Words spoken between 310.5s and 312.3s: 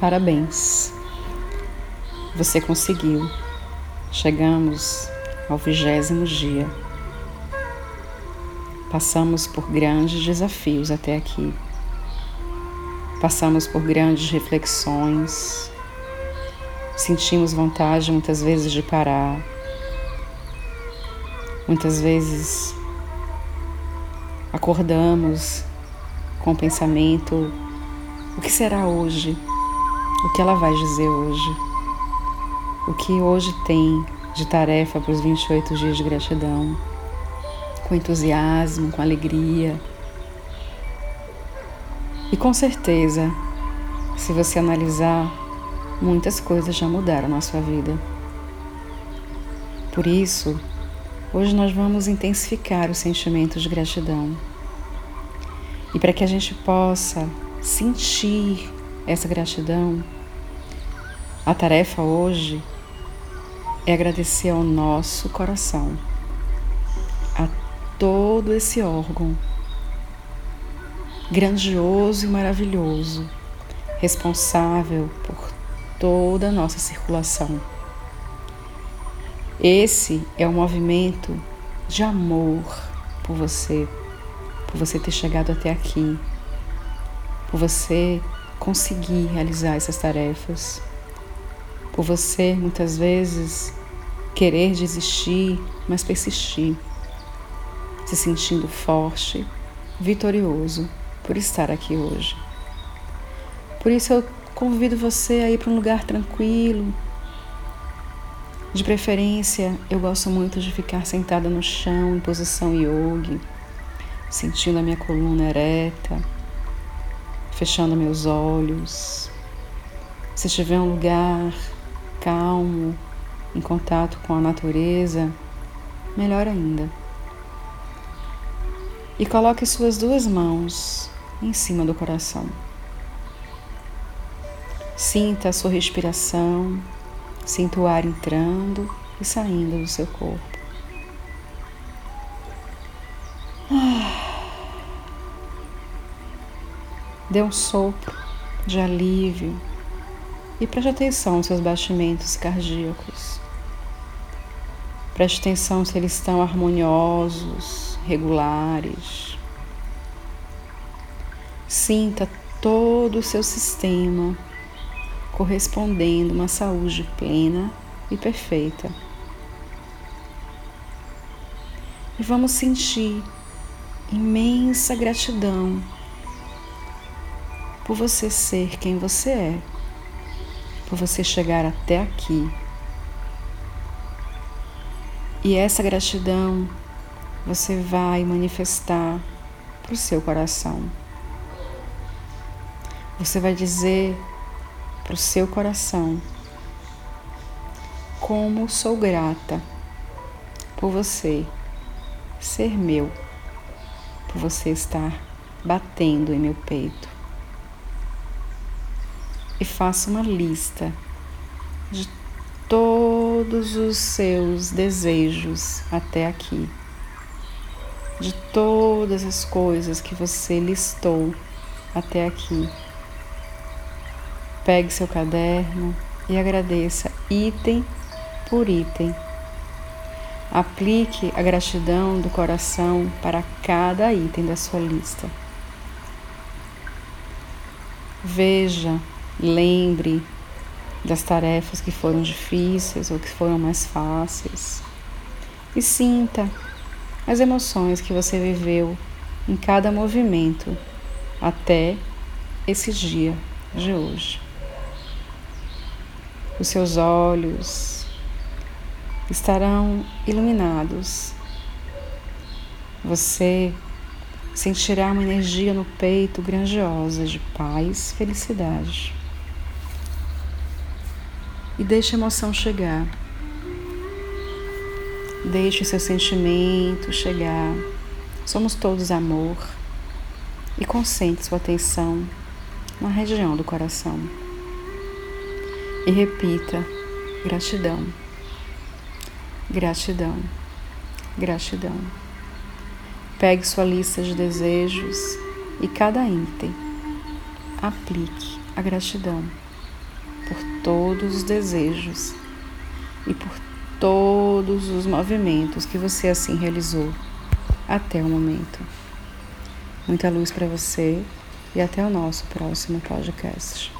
para você e até o